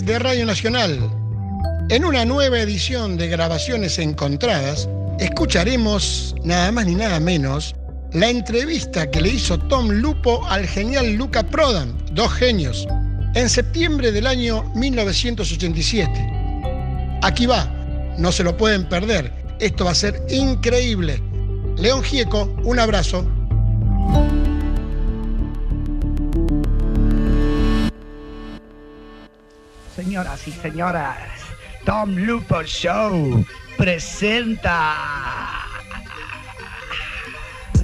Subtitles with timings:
[0.00, 0.98] de Radio Nacional.
[1.90, 4.88] En una nueva edición de Grabaciones Encontradas,
[5.20, 7.74] escucharemos nada más ni nada menos
[8.12, 12.88] la entrevista que le hizo Tom Lupo al genial Luca Prodan, dos genios,
[13.34, 16.10] en septiembre del año 1987.
[17.22, 17.66] Aquí va,
[18.16, 19.30] no se lo pueden perder,
[19.60, 21.22] esto va a ser increíble.
[21.76, 23.30] León Gieco, un abrazo.
[30.22, 31.16] Señoras y señoras,
[31.84, 33.44] Tom Lupo Show
[33.76, 34.94] presenta.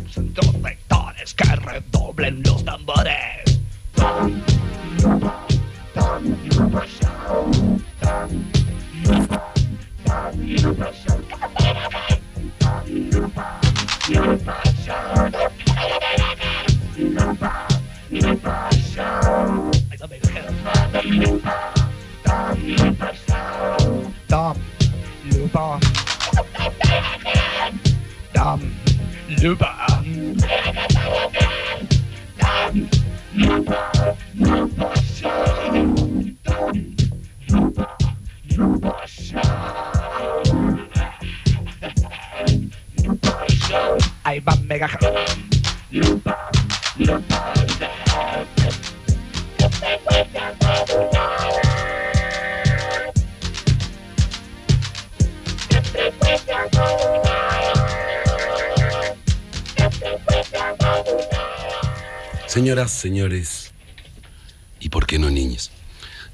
[0.09, 3.60] Son dos vectores que redoblen los tambores.
[3.96, 4.40] Tom,
[5.02, 5.32] Lupo,
[5.95, 7.51] Tom Lupo Show.
[8.01, 8.30] Tom,
[9.02, 9.43] Lupo,
[10.04, 11.20] Tom Lupo Show.
[12.60, 13.43] Tom Lupo,
[14.10, 14.52] Lupo
[14.85, 15.30] Show.
[16.96, 17.51] Lupo,
[18.10, 18.52] Lupo
[18.95, 19.70] Show.
[19.91, 21.02] Jefe.
[21.02, 21.51] Lupo.
[21.51, 21.77] Tom
[24.39, 24.55] Tom
[25.35, 25.81] Lupo.
[34.39, 35.73] Lupo Show.
[38.57, 38.95] Lupo
[43.49, 43.99] Show.
[44.23, 44.89] Ahí va Mega.
[45.91, 46.33] Lupo.
[46.99, 47.38] Lupo
[62.59, 63.73] Señoras, señores,
[64.81, 65.70] y por qué no niños.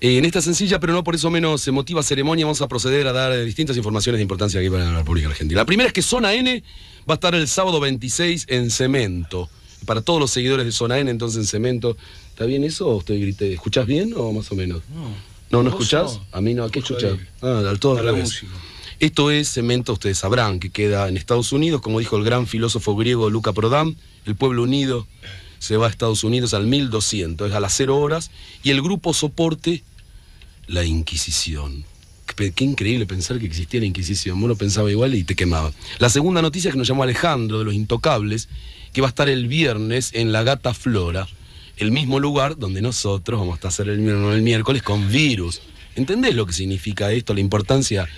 [0.00, 3.12] Eh, en esta sencilla, pero no por eso menos emotiva ceremonia, vamos a proceder a
[3.12, 5.60] dar distintas informaciones de importancia aquí para la República Argentina.
[5.60, 6.62] La primera es que Zona N
[7.06, 9.50] va a estar el sábado 26 en Cemento.
[9.84, 11.94] Para todos los seguidores de Zona N, entonces en Cemento.
[12.30, 13.52] ¿Está bien eso o te grité?
[13.52, 14.80] ¿Escuchás bien o más o menos?
[15.50, 16.20] No, ¿no escuchás?
[16.32, 17.18] A mí no, ¿a qué escuchás?
[17.42, 18.44] Ah, al todo al revés.
[18.98, 22.96] Esto es Cemento, ustedes sabrán, que queda en Estados Unidos, como dijo el gran filósofo
[22.96, 25.06] griego Luca Prodan, el pueblo unido
[25.64, 28.30] se va a Estados Unidos al 1200, es a las 0 horas,
[28.62, 29.82] y el grupo soporte
[30.66, 31.84] la Inquisición.
[32.36, 35.72] Qué, increíble pensar que existía la Inquisición, uno pensaba igual y te quemaba.
[35.98, 38.48] La segunda noticia es que nos llamó Alejandro de los Intocables,
[38.92, 41.26] que va a estar el viernes en la Gata Flora,
[41.76, 45.62] el mismo lugar donde nosotros vamos a estar el, el miércoles con virus.
[45.96, 48.08] ¿Entendés lo que significa esto, la importancia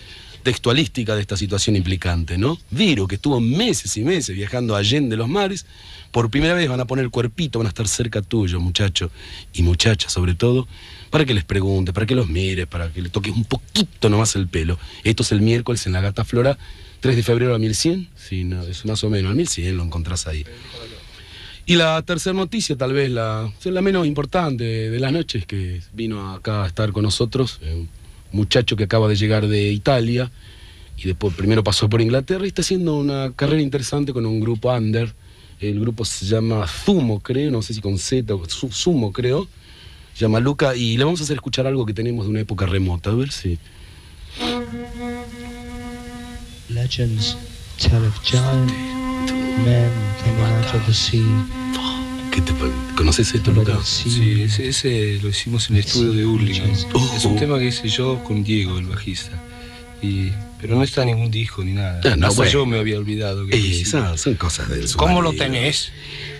[0.46, 2.56] textualística de esta situación implicante, ¿no?
[2.70, 5.66] Viro, que estuvo meses y meses viajando allende los mares,
[6.12, 9.10] por primera vez van a poner el cuerpito, van a estar cerca tuyo, muchacho,
[9.52, 10.68] y muchacha sobre todo,
[11.10, 14.36] para que les preguntes, para que los mires, para que le toques un poquito nomás
[14.36, 14.78] el pelo.
[15.02, 16.56] Esto es el miércoles en la Gata Flora,
[17.00, 20.28] 3 de febrero a 1100, sí, no, es más o menos, al 1100 lo encontrás
[20.28, 20.44] ahí.
[21.66, 26.32] Y la tercera noticia, tal vez la, la menos importante de, las noches, que vino
[26.32, 27.84] acá a estar con nosotros, eh,
[28.32, 30.30] muchacho que acaba de llegar de Italia
[30.96, 34.72] y después primero pasó por Inglaterra y está haciendo una carrera interesante con un grupo
[34.72, 35.14] under.
[35.60, 39.48] El grupo se llama Zumo, creo, no sé si con Z o Sumo, creo.
[40.18, 43.10] Llama Luca y le vamos a hacer escuchar algo que tenemos de una época remota,
[43.10, 43.58] a ver si.
[46.70, 47.36] Legends
[47.78, 48.70] tell of giant
[49.64, 52.05] men coming out of the sea.
[52.36, 52.52] ¿Qué te
[52.94, 53.78] ¿Conoces Luca?
[53.78, 54.12] the sea.
[54.12, 56.70] Sí, ese, ese lo hicimos en el estudio de Hurlingham.
[56.92, 57.14] Oh.
[57.16, 59.42] Es un tema que hice yo con Diego, el bajista.
[60.02, 60.30] Y,
[60.60, 61.98] pero no está en ningún disco ni nada.
[62.04, 62.52] Ah, no, bueno.
[62.52, 63.46] yo me había olvidado.
[63.46, 65.92] Que Eh, esas son cosas del ¿Cómo lo tenés?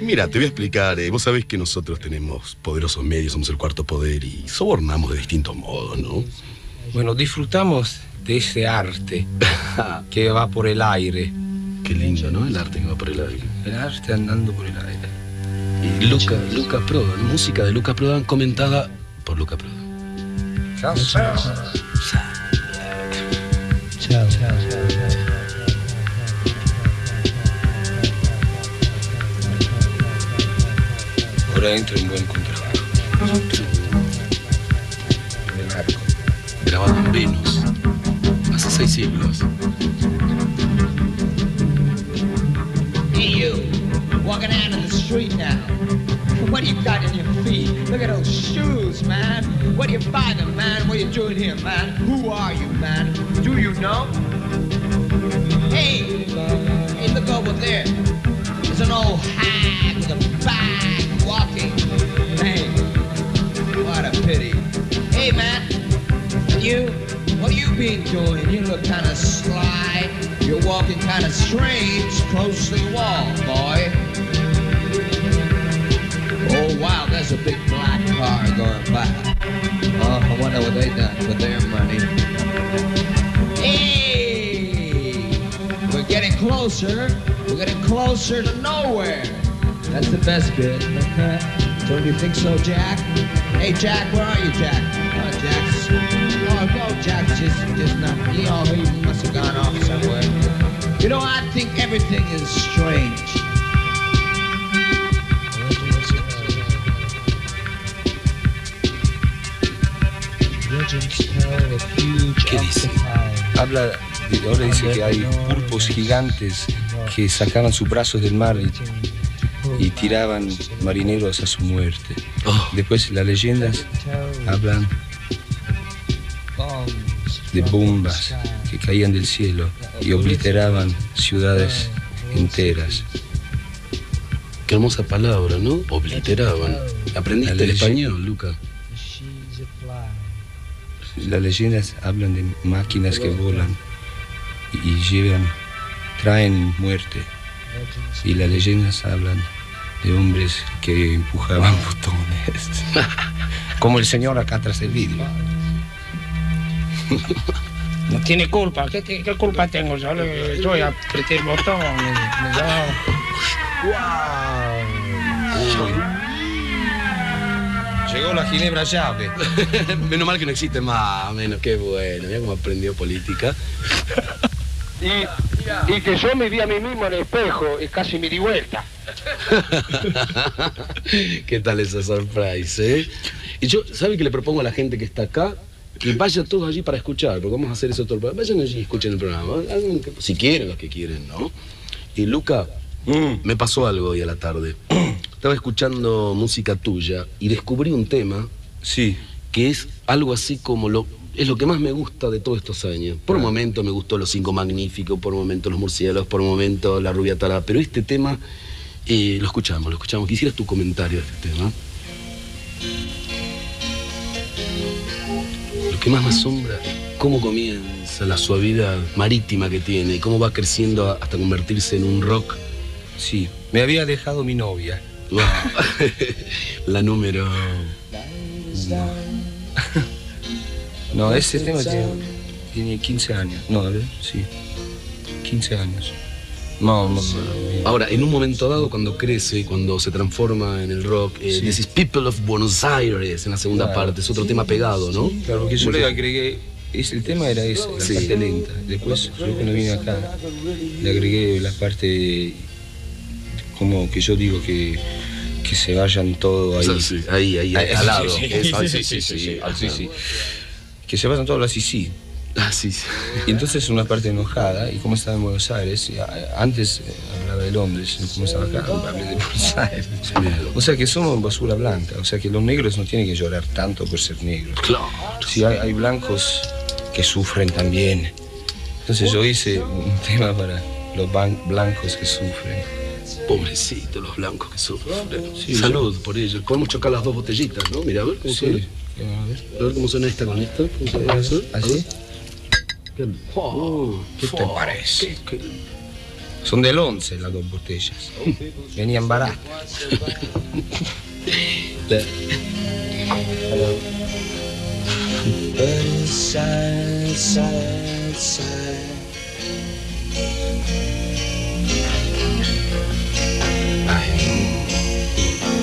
[0.03, 1.01] Mira, te voy a explicar.
[1.01, 5.17] eh, vos sabés que nosotros tenemos poderosos medios, somos el cuarto poder y sobornamos de
[5.17, 6.23] distintos modos, ¿no?
[6.93, 9.27] Bueno, disfrutamos de ese arte
[10.11, 11.33] que va por el aire.
[11.85, 12.47] Qué lindo, ¿no?
[12.47, 13.41] El arte que va por el aire.
[13.65, 15.16] El arte andando por el aire.
[16.01, 18.91] Y Luca, Luca Prodan, música de Luca Prodan comentada
[19.25, 19.77] por Luca Prodan.
[24.07, 24.27] Tell.
[31.55, 32.67] Ahora entra un buen contrabajo.
[35.55, 36.01] En el arco.
[36.67, 37.63] Grabado en Venus,
[38.55, 39.39] hace seis siglos.
[44.27, 45.57] Walking out in the street now.
[46.51, 47.71] What do you got in your feet?
[47.89, 49.45] Look at those shoes, man.
[49.77, 50.89] What are you buying them, man?
[50.89, 51.91] What are you doing here, man?
[51.91, 53.13] Who are you, man?
[53.43, 54.07] Do you know?
[55.71, 57.85] Hey, hey, look over there.
[58.65, 61.71] There's an old hag with a bag walking.
[62.37, 62.67] Hey,
[63.85, 64.51] what a pity.
[65.17, 65.63] Hey, man,
[66.51, 66.89] and you,
[67.41, 68.51] what you been doing?
[68.51, 70.11] You look kind of sly.
[70.41, 72.13] You're walking kind of strange.
[72.31, 74.06] Close to the wall, boy.
[76.77, 79.07] Oh, wow, there's a big black car going by.
[80.03, 81.99] Oh, I wonder what they done with their money.
[83.59, 85.39] Hey,
[85.93, 87.09] we're getting closer.
[87.49, 89.25] We're getting closer to nowhere.
[89.89, 90.81] That's the best bit.
[91.89, 92.99] Don't you think so, Jack?
[93.57, 94.83] Hey, Jack, where are you, Jack?
[95.15, 95.89] Oh, Jack's.
[95.91, 98.17] Oh, no, Jack's just, just not.
[98.19, 100.23] Know, he must have gone off somewhere.
[101.01, 103.56] You know, I think everything is strange.
[112.49, 112.91] ¿Qué dice?
[113.59, 113.91] Habla,
[114.47, 116.67] ahora dice que hay pulpos gigantes
[117.15, 120.49] que sacaban sus brazos del mar y, y tiraban
[120.83, 122.15] marineros a su muerte.
[122.45, 123.85] Oh, Después las leyendas
[124.47, 124.87] hablan
[127.53, 128.35] de bombas
[128.71, 129.69] que caían del cielo
[130.01, 131.89] y obliteraban ciudades
[132.35, 133.03] enteras.
[134.67, 135.81] qué hermosa palabra, ¿no?
[135.89, 136.77] Obliteraban.
[137.15, 138.57] Aprendiste el español, Luca.
[141.17, 143.75] Las leyendas hablan de máquinas que volan
[144.73, 145.47] y, llevan,
[146.23, 147.23] traen muerte.
[148.25, 149.43] Y las leyendas hablan
[150.05, 152.71] de hombres que empujaban botones.
[153.79, 155.25] Como el señor acá tras el vidrio.
[158.09, 158.87] No tiene culpa.
[158.89, 159.97] ¿Qué, te- qué culpa tengo?
[159.97, 161.81] Yo, le- yo apreté el botón.
[161.81, 162.07] y-
[165.65, 166.06] y
[168.17, 169.31] Llegó la ginebra llave.
[170.11, 172.27] menos mal que no existe más, menos qué bueno.
[172.27, 173.55] Mira cómo aprendió política.
[175.01, 178.29] Y, y que yo me vi a mí mismo en el espejo y casi me
[178.31, 178.85] di vuelta.
[181.47, 183.09] ¿Qué tal esa surprise, eh?
[183.61, 185.55] Y yo, ¿sabe qué le propongo a la gente que está acá?
[185.99, 188.43] Que vaya todos allí para escuchar, porque vamos a hacer eso todo el programa.
[188.43, 189.63] Vayan allí y escuchen el programa.
[189.67, 191.51] Que- Si quieren, los que quieren, ¿no?
[192.15, 192.67] Y Luca,
[193.43, 194.77] me pasó algo hoy a la tarde.
[195.33, 198.49] Estaba escuchando música tuya y descubrí un tema
[198.87, 199.17] Sí,
[199.51, 202.85] que es algo así como lo es lo que más me gusta de todos estos
[202.85, 203.19] años.
[203.27, 206.47] Por un momento me gustó Los Cinco Magníficos, por un momento Los Murciélagos, por un
[206.47, 208.39] momento La Rubia Tarada, pero este tema
[209.07, 210.29] eh, lo escuchamos, lo escuchamos.
[210.29, 211.73] Quisieras tu comentario de este tema.
[215.93, 216.81] Lo que más me asombra,
[217.19, 222.23] cómo comienza la suavidad marítima que tiene, y cómo va creciendo hasta convertirse en un
[222.23, 222.57] rock.
[223.19, 223.49] Sí.
[223.73, 225.01] Me había dejado mi novia.
[225.31, 225.41] Wow.
[226.87, 227.49] la número...
[231.15, 232.07] No, ese tema tiene,
[232.75, 233.61] tiene 15 años.
[233.69, 234.43] No, a ver, sí.
[235.49, 236.13] 15 años.
[236.79, 237.89] No, no, no.
[237.89, 241.85] Ahora, en un momento dado, cuando crece, cuando se transforma en el rock, eh, Sí.
[241.95, 244.01] People of Buenos Aires en la segunda Claro.
[244.09, 245.31] parte, es otro tema pegado, ¿no?
[245.47, 246.59] Claro, porque yo le agregué,
[246.93, 248.15] es, el tema era ese, la Sí.
[248.15, 248.71] parte lenta.
[248.87, 250.37] Después, yo cuando vine acá,
[251.03, 252.53] le agregué la parte,
[253.79, 254.99] como que yo digo que,
[255.63, 257.01] que se vayan todo ahí.
[257.01, 258.29] Sí, ahí, ahí, Ahí, al lado.
[258.29, 259.21] sí, sí,
[259.91, 260.11] sí.
[261.07, 262.11] Que se vayan todos así, sí.
[262.59, 263.03] Ah, sí, sí.
[263.47, 267.13] Y entonces una parte enojada, y como estaba en Buenos Aires, y, a- antes eh,
[267.43, 270.09] hablaba de Londres, como estaba acá, hablé de Buenos Aires.
[270.75, 273.63] O sea que somos basura blanca, o sea que los negros no tienen que llorar
[273.67, 274.81] tanto por ser negros.
[274.81, 275.07] Claro.
[275.47, 276.63] Sí, hay, hay blancos
[277.15, 278.33] que sufren también.
[279.01, 280.83] Entonces yo hice un tema para
[281.15, 281.31] los
[281.69, 282.83] blancos que sufren.
[283.49, 285.17] Pobrecitos los blancos que sufren.
[285.57, 286.63] Sí, Salud por ellos.
[286.63, 288.03] Podemos chocar las dos botellitas, ¿no?
[288.03, 288.79] Mira, a ver cómo suena.
[288.79, 288.85] Sí.
[289.17, 289.65] A ver.
[289.81, 290.85] A ver cómo suena esta con esta.
[291.13, 292.05] ¿Cómo suena ¿Así?
[293.55, 295.29] Oh, ¿Qué te parece?
[295.49, 295.61] qué- qué-
[296.65, 298.31] Son del 11 las dos botellas.
[298.97, 299.59] Venían baratas.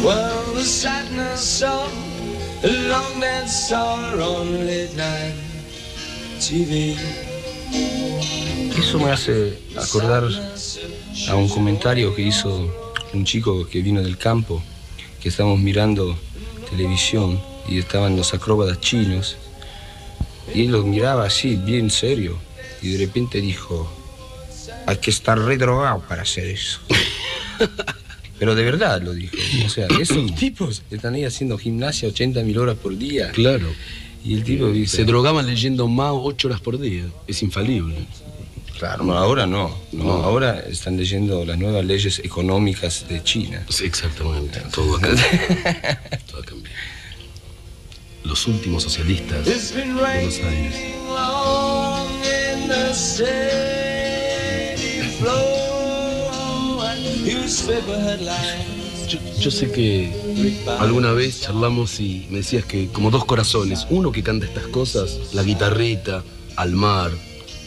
[0.04, 1.90] Well, the sadness of
[2.62, 5.34] a long dead star on late night
[6.42, 6.98] TV.
[8.78, 10.26] Eso me hace acordar
[11.30, 12.70] a un comentario que hizo
[13.14, 14.62] un chico que vino del campo,
[15.22, 16.20] que estábamos mirando
[16.70, 19.38] televisión y estaban los acróbatas chinos,
[20.54, 22.38] y él los miraba así, bien serio,
[22.82, 23.90] y de repente dijo,
[24.86, 26.82] hay que estar redrogado para hacer eso.
[28.44, 29.38] Pero de verdad lo dijo.
[29.66, 33.32] O sea, esos tipos están ahí haciendo gimnasia 80 mil horas por día.
[33.32, 33.68] Claro.
[34.22, 37.06] Y el tipo dice, Se drogaban leyendo Mao ocho horas por día.
[37.26, 37.96] Es infalible.
[38.78, 40.12] claro, no, ahora no, no, No.
[40.24, 43.64] ahora están leyendo las nuevas leyes económicas de China.
[43.70, 44.60] Sí, exactamente.
[44.74, 45.30] Todo ha cambiado.
[46.30, 46.76] Todo ha cambiado.
[48.26, 50.76] Los últimos socialistas de Buenos Aires.
[59.08, 60.12] Yo, yo sé que
[60.80, 65.34] alguna vez charlamos y me decías que como dos corazones, uno que canta estas cosas,
[65.34, 66.24] la guitarrita,
[66.56, 67.12] al mar,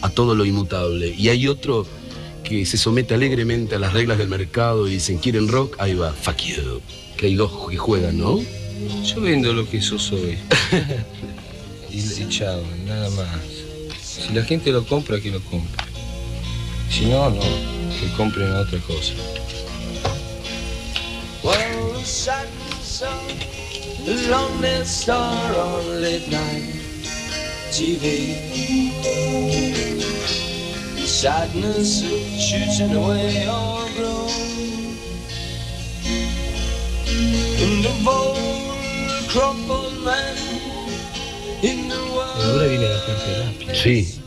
[0.02, 1.86] a todo lo inmutable, y hay otro
[2.44, 5.76] que se somete alegremente a las reglas del mercado y dicen, ¿quieren rock?
[5.78, 6.80] Ahí va, fuck you.
[7.16, 8.38] Que hay dos que juegan, ¿no?
[9.04, 10.38] Yo vendo lo que yo soy.
[11.90, 13.28] y, y chao, nada más.
[14.00, 15.84] Si la gente lo compra, que lo compre.
[16.90, 17.40] Si no, no.
[17.40, 19.14] Que compren otra cosa.
[22.06, 22.12] Of
[24.06, 26.70] the lonely star on late night
[27.72, 28.36] TV.
[31.04, 34.28] Sadness of shooting away your glow.
[37.58, 38.34] And of all
[39.10, 40.36] the crumpled men
[41.64, 42.68] in the world.
[42.70, 43.74] viene la terapia.
[43.74, 44.20] Sí.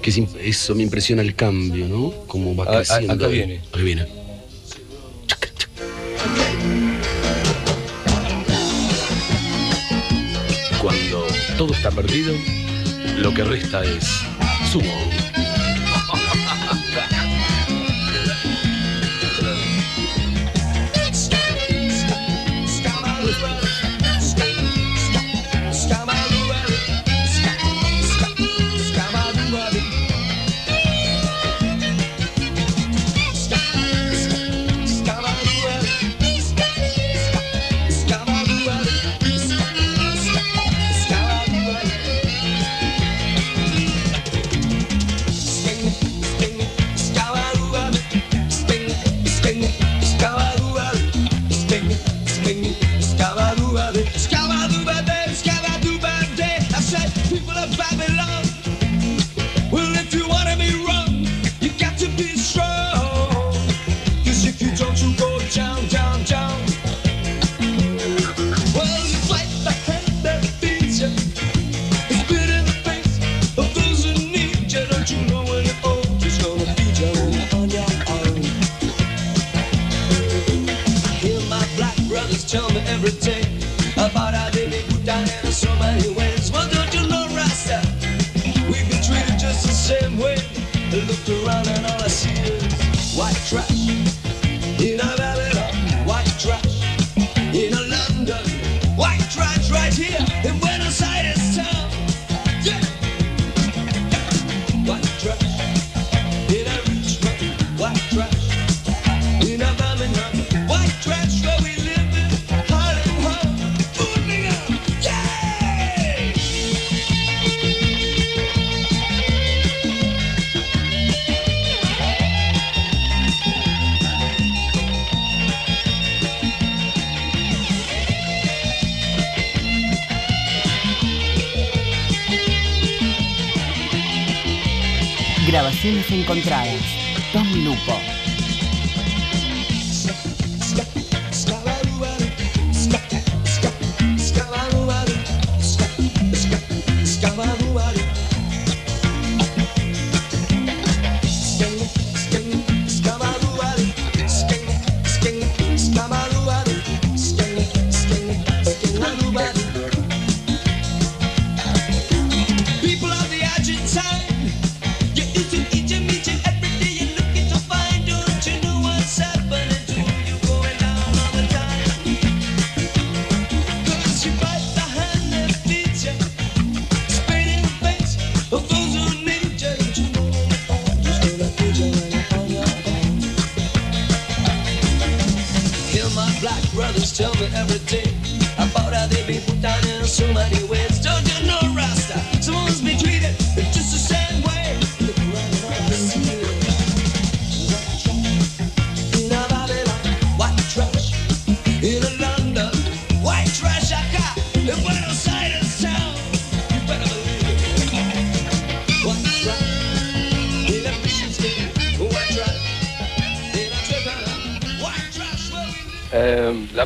[0.00, 2.14] Que es eso me impresiona el cambio, ¿no?
[2.28, 3.12] Como va Ah, ah, creciendo.
[3.12, 3.60] acá viene.
[3.74, 4.25] Ahí viene.
[11.56, 12.34] Todo está perdido,
[13.18, 14.04] lo que resta es
[14.70, 15.25] sumo.
[82.96, 83.55] Every day
[135.46, 136.82] Grabaciones encontradas.
[137.32, 138.15] Tom Lupo.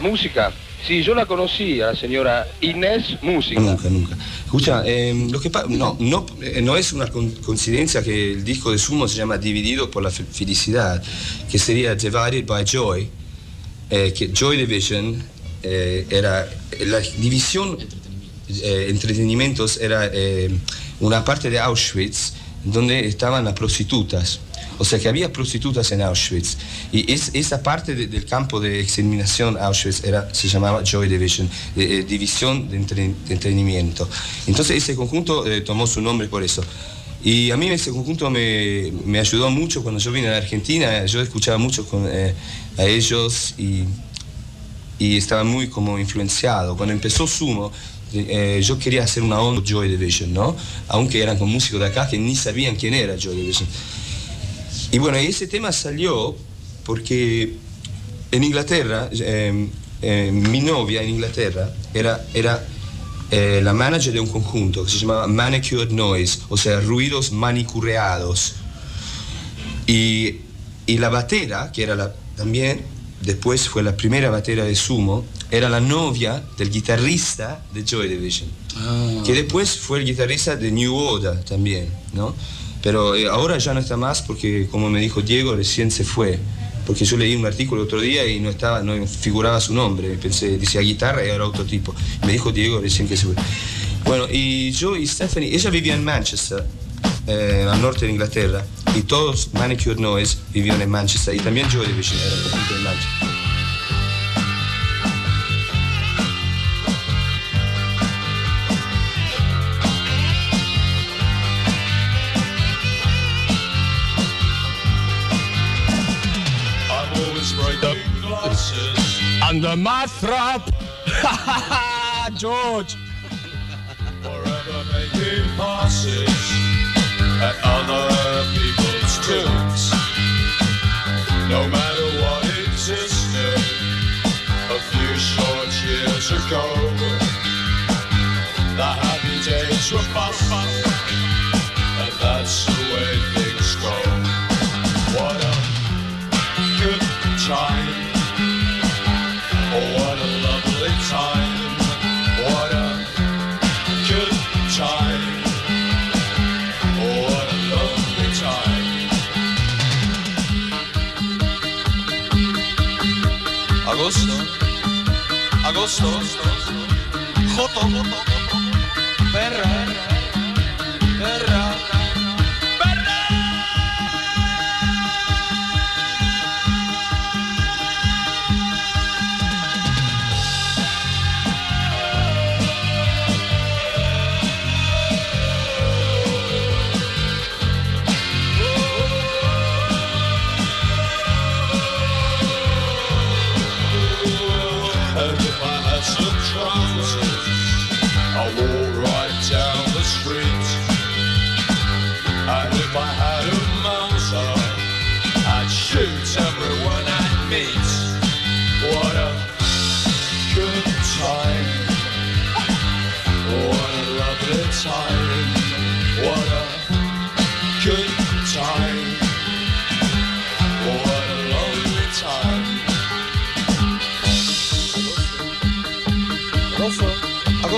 [0.01, 0.53] Música,
[0.87, 3.61] sí, yo la conocí a la señora Inés Música.
[3.61, 4.17] Nunca, nunca.
[4.45, 8.79] Escucha, eh, lo que no, no, eh, no es una coincidencia que el disco de
[8.79, 11.03] Sumo se llama Dividido por la fe- felicidad,
[11.51, 13.09] que sería Divided by Joy,
[13.91, 15.23] eh, que Joy Division
[15.63, 16.49] eh, era
[16.87, 17.77] la división
[18.65, 20.11] entretenimientos era
[21.01, 22.33] una parte de Auschwitz
[22.65, 24.41] donde estaban las prostitutas
[24.81, 26.57] O sea que había prostitutas en Auschwitz.
[26.91, 31.47] Y es- esa parte de- del campo de exterminación Auschwitz era, se llamaba Joy Division,
[31.77, 32.97] eh, eh, división de, entre-
[33.29, 34.09] de entretenimiento.
[34.47, 36.65] Entonces ese conjunto eh, tomó su nombre por eso.
[37.23, 41.05] Y a mí ese conjunto me, me ayudó mucho cuando yo vine a la Argentina.
[41.05, 42.07] Yo escuchaba mucho con,
[42.79, 43.85] a ellos y
[44.99, 46.77] y estaba muy como influenciado.
[46.77, 47.73] Cuando empezó Sumo,
[48.13, 50.55] yo quería hacer una onda Joy Division, ¿no?
[50.89, 53.67] Aunque eran con músicos de acá que ni sabían quién era Joy Division.
[54.93, 56.35] Y bueno, ese tema salió
[56.85, 57.55] porque
[58.33, 59.69] en Inglaterra, eh,
[60.03, 62.67] eh, mi novia en Inglaterra era, era
[63.31, 68.55] eh, la manager de un conjunto que se llamaba Manicured Noise, o sea, ruidos manicureados.
[69.87, 70.37] Y,
[70.87, 72.83] y la batera, que era la, también,
[73.23, 78.49] después fue la primera batera de Sumo, era la novia del guitarrista de Joy Division,
[79.25, 82.35] que después fue el guitarrista de New Order también, ¿no?
[82.83, 86.39] Pero eh, ahora ya no está más porque, como me dijo Diego, recién se fue.
[86.87, 90.09] Porque yo leí un artículo otro día y no estaba, no figuraba su nombre.
[90.17, 91.95] Pensé, decía guitarra y era otro tipo.
[92.27, 93.35] Me dijo Diego recién que se fue.
[94.05, 96.65] Bueno, y yo y Stephanie, ella vivía en Manchester,
[97.27, 98.65] eh, al norte de Inglaterra,
[98.97, 102.35] y todos Manicure Noise vivían en Manchester, y también Joy Division era
[102.77, 103.40] en Manchester.
[119.51, 120.63] Under my throat.
[122.39, 122.95] George.
[124.23, 126.39] Forever making passes
[127.43, 128.07] at other
[128.55, 129.91] people's tunes.
[131.51, 133.59] No matter what existed
[134.71, 136.63] a few short years ago,
[138.77, 140.53] the happy days were past,
[141.99, 143.97] and that's the way things go.
[145.19, 145.55] What a
[146.79, 147.03] good
[147.49, 147.80] time.
[164.11, 164.43] Agosto,
[165.65, 166.03] agosto,
[167.55, 168.30] joto, perra,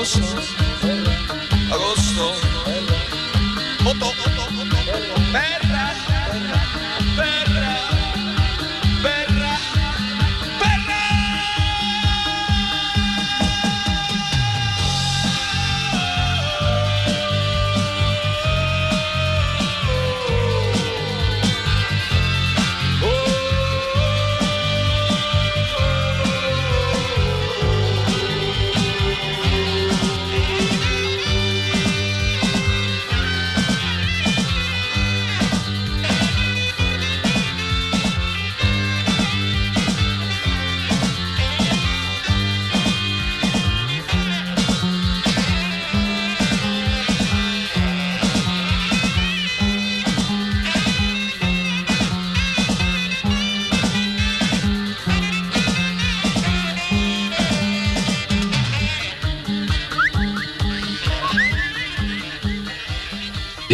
[0.03, 0.52] agosto,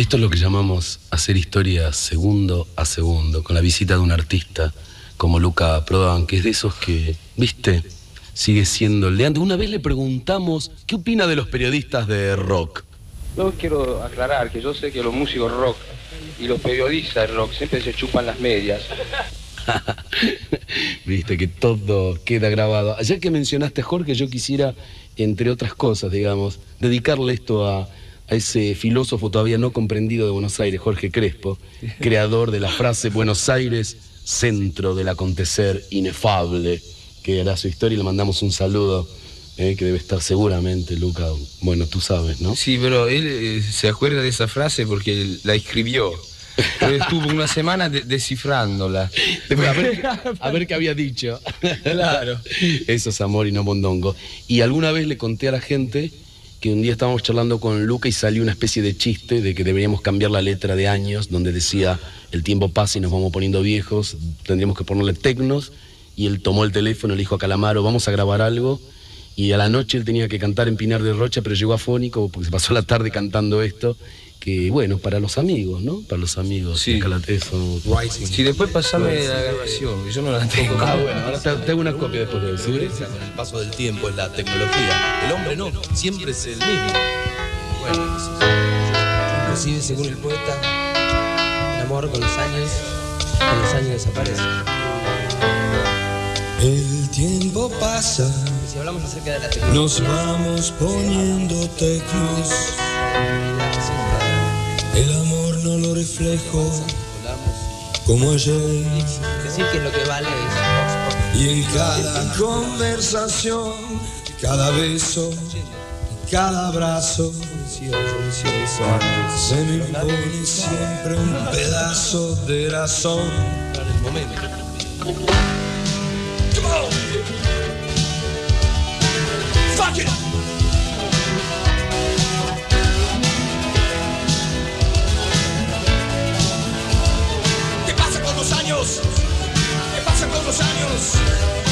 [0.08, 4.10] Esto es lo que llamamos hacer historia segundo a segundo, con la visita de un
[4.10, 4.72] artista
[5.18, 7.82] como Luca Prodan, que es de esos que, viste,
[8.32, 9.42] sigue siendo el de antes.
[9.42, 12.84] Una vez le preguntamos qué opina de los periodistas de rock.
[13.36, 15.76] Yo quiero aclarar que yo sé que los músicos rock
[16.40, 18.80] y los periodistas de rock siempre se chupan las medias.
[21.04, 22.96] Viste que todo queda grabado.
[22.96, 24.74] Ayer que mencionaste Jorge, yo quisiera,
[25.18, 27.90] entre otras cosas, digamos, dedicarle esto a,
[28.30, 31.58] a ese filósofo todavía no comprendido de Buenos Aires, Jorge Crespo,
[32.00, 36.80] creador de la frase Buenos Aires, centro del acontecer inefable,
[37.22, 39.08] que era su historia y le mandamos un saludo,
[39.56, 41.26] eh, que debe estar seguramente, Luca.
[41.62, 42.54] Bueno, tú sabes, ¿no?
[42.54, 46.12] Sí, pero él eh, se acuerda de esa frase porque la escribió.
[46.80, 49.10] Pero estuvo una semana de- descifrándola.
[49.50, 50.02] A ver,
[50.40, 51.40] a ver qué había dicho.
[51.84, 52.40] Claro.
[52.88, 54.14] Eso es amor y no mondongo.
[54.48, 56.10] Y alguna vez le conté a la gente
[56.60, 59.62] que un día estábamos charlando con Luca y salió una especie de chiste de que
[59.62, 62.00] deberíamos cambiar la letra de años, donde decía
[62.32, 65.72] el tiempo pasa y nos vamos poniendo viejos, tendríamos que ponerle tecnos.
[66.16, 68.80] Y él tomó el teléfono, le dijo a Calamaro, vamos a grabar algo.
[69.36, 72.28] Y a la noche él tenía que cantar en Pinar de Rocha, pero llegó afónico
[72.28, 73.96] porque se pasó la tarde cantando esto.
[74.48, 76.00] Que bueno, para los amigos, ¿no?
[76.08, 76.80] Para los amigos.
[76.80, 76.94] Sí.
[76.94, 77.80] de Calateso.
[78.14, 80.74] Si después pasame la grabación, que yo no la tengo.
[80.80, 82.64] Ah, bueno, ahora te, te hago una copia después de eso.
[82.64, 83.04] ¿sí?
[83.04, 85.26] Con el paso del tiempo es la tecnología.
[85.26, 86.92] El hombre no, siempre es el mismo.
[87.80, 88.16] Bueno,
[89.42, 92.70] inclusive según el poeta, el amor con los años,
[93.38, 94.42] con los años desaparece.
[96.62, 98.26] El tiempo pasa,
[98.66, 102.78] si hablamos acerca de la tecnología, nos vamos poniendo tecnos.
[104.98, 106.68] El amor no lo reflejo
[108.04, 108.84] como ayer.
[109.44, 113.74] decir que lo que vale es Y en cada conversación,
[114.40, 115.30] cada beso,
[116.28, 117.32] cada abrazo,
[117.70, 123.22] se me impone siempre un pedazo de razón.
[129.76, 130.27] Fuck it!
[140.98, 141.67] Los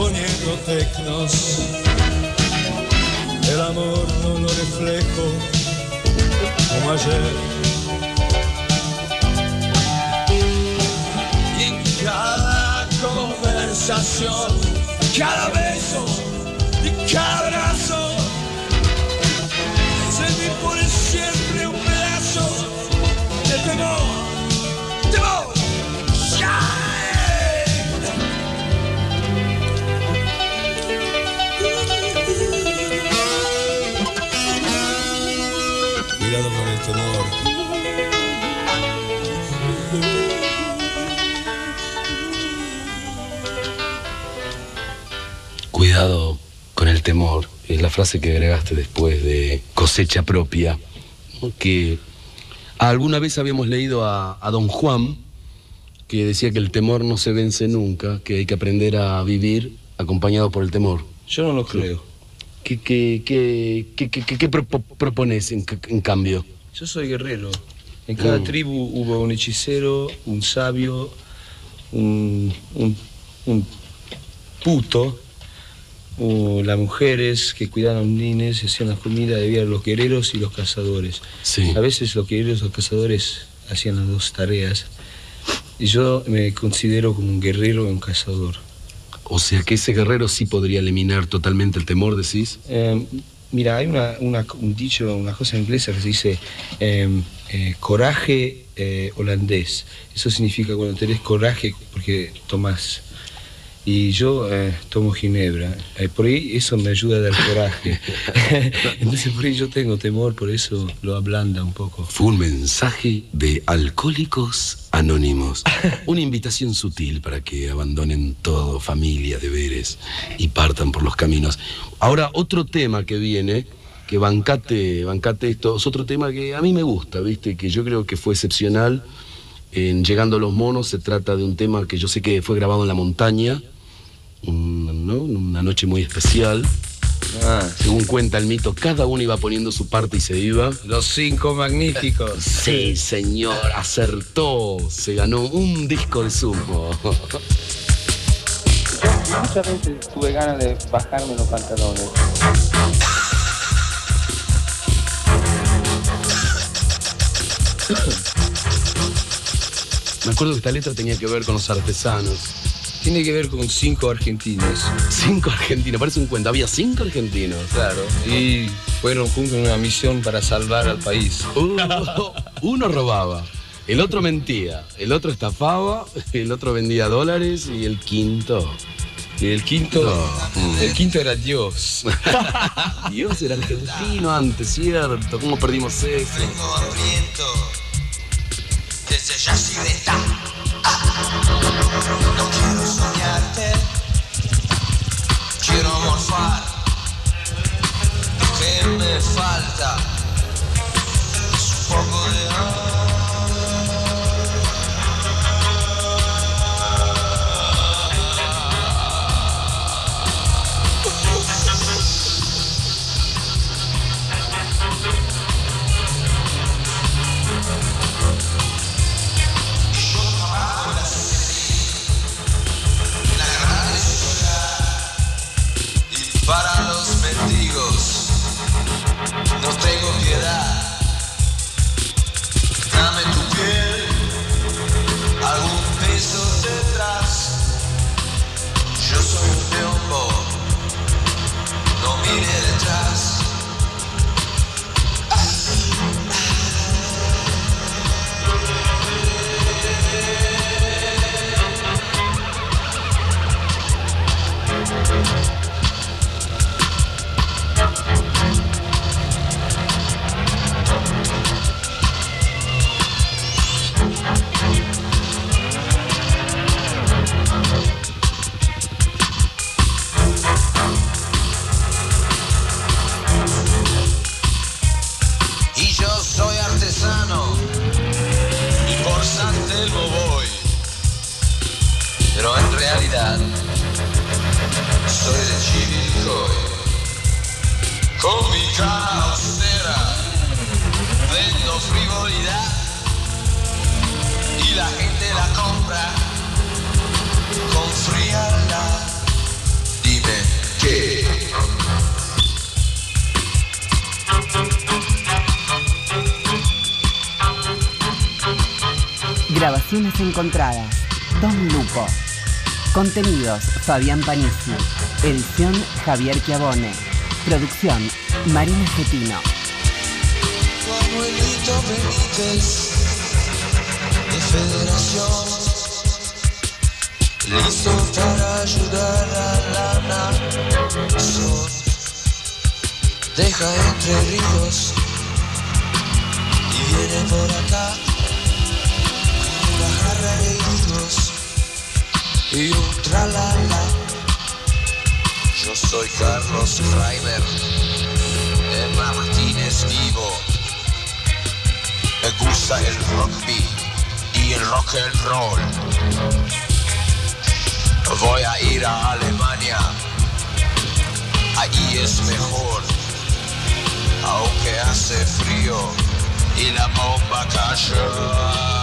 [0.00, 1.58] poniendo tecnos.
[3.52, 5.24] El amor no lo reflejo
[6.68, 7.34] como ayer.
[11.58, 14.52] y en cada conversación,
[15.18, 16.06] cada beso
[16.82, 17.69] y cada
[36.40, 37.26] Cuidado con el temor.
[45.70, 46.38] Cuidado
[46.74, 47.48] con el temor.
[47.68, 50.78] es la frase que agregaste después de cosecha propia,
[51.58, 51.98] que
[52.78, 55.18] alguna vez habíamos leído a, a don Juan,
[56.08, 59.76] que decía que el temor no se vence nunca, que hay que aprender a vivir
[59.98, 61.04] acompañado por el temor.
[61.28, 62.09] Yo no lo creo.
[62.64, 66.44] ¿Qué, qué, qué, qué, qué- qué- qué propo- propones en, en cambio?
[66.74, 67.50] Yo soy guerrero.
[68.06, 68.44] En cada Mm.
[68.44, 71.10] tribu hubo un hechicero, un sabio,
[71.92, 72.96] un, un-
[73.46, 73.66] un
[74.62, 75.18] puto,
[76.18, 80.52] o las mujeres que cuidaban niños y hacían la comida, había los guerreros y los
[80.52, 81.22] cazadores.
[81.42, 81.72] Sí.
[81.74, 84.86] A veces los guerreros y los cazadores hacían las dos tareas.
[85.78, 88.56] Y yo me considero como un guerrero y un cazador.
[89.30, 92.58] O sea que ese guerrero sí podría eliminar totalmente el temor, decís.
[92.68, 93.06] Eh,
[93.52, 96.38] mira, hay una, un dicho, una cosa inglesa que se dice
[96.80, 97.08] eh,
[97.50, 99.86] eh, coraje eh, holandés.
[100.14, 103.02] Eso significa cuando tenés coraje porque tomas.
[103.84, 105.74] Y yo eh, tomo ginebra.
[105.96, 107.98] Eh, por ahí eso me ayuda a dar coraje.
[109.00, 112.04] Entonces por ahí yo tengo temor, por eso lo ablanda un poco.
[112.04, 115.64] Fue un mensaje de Alcohólicos Anónimos.
[116.06, 119.98] Una invitación sutil para que abandonen todo, familia, deberes,
[120.36, 121.58] y partan por los caminos.
[122.00, 123.66] Ahora, otro tema que viene,
[124.06, 127.56] que bancate, bancate esto, es otro tema que a mí me gusta, ¿viste?
[127.56, 129.04] Que yo creo que fue excepcional.
[129.72, 132.56] En Llegando a los Monos se trata de un tema que yo sé que fue
[132.56, 133.62] grabado en la montaña,
[134.46, 135.14] un- ¿no?
[135.14, 136.66] una noche muy especial.
[137.44, 140.70] Ah, Según cuenta el mito, cada uno iba poniendo su parte y se iba.
[140.86, 142.32] los cinco magníficos.
[142.42, 144.78] Sí, señor, acertó.
[144.90, 146.90] Se ganó un disco de sumo.
[149.42, 152.08] Muchas veces tuve ganas de bajarme los pantalones.
[160.26, 162.38] Me acuerdo que esta letra tenía que ver con los artesanos.
[163.02, 164.84] Tiene que ver con cinco argentinos.
[165.08, 166.50] Cinco argentinos, parece un cuento.
[166.50, 167.58] Había cinco argentinos.
[167.72, 168.68] Claro, y
[169.00, 171.44] fueron juntos en una misión para salvar al país.
[171.54, 171.76] Uh,
[172.62, 173.42] uno robaba,
[173.86, 178.70] el otro mentía, el otro estafaba, el otro vendía dólares y el quinto.
[179.40, 180.02] Y el quinto,
[180.54, 180.78] No.
[180.82, 182.04] el quinto era Dios.
[183.10, 185.40] Dios era argentino antes, ¿cierto?
[185.40, 186.38] ¿Cómo perdimos eso?
[186.38, 187.44] Vengo hambriento
[189.08, 190.14] desde Yacyretá.
[199.20, 199.96] Falta?
[201.54, 202.89] Es un poco de
[313.12, 314.70] Contenidos Fabián Panisi.
[315.24, 316.92] Edición Javier Chiavone.
[317.44, 318.08] Producción
[318.46, 319.40] Marina Getino.
[320.84, 322.90] Tu abuelito Benítez
[324.30, 325.46] de Federación
[327.48, 329.90] Listo para ayudar a la
[331.10, 331.68] nación
[333.36, 334.94] Deja entre ríos
[336.70, 337.86] y viene por acá
[339.50, 340.69] con una jarra de
[342.52, 343.82] y un tralala
[345.64, 347.42] Yo soy Carlos Reimer
[348.70, 350.32] de Martínez Vivo.
[352.22, 353.64] Me gusta el rugby
[354.34, 355.60] y el rock and roll.
[358.20, 359.78] Voy a ir a Alemania.
[361.56, 362.82] Ahí es mejor.
[364.24, 365.78] Aunque hace frío
[366.56, 368.79] y la bomba cayó.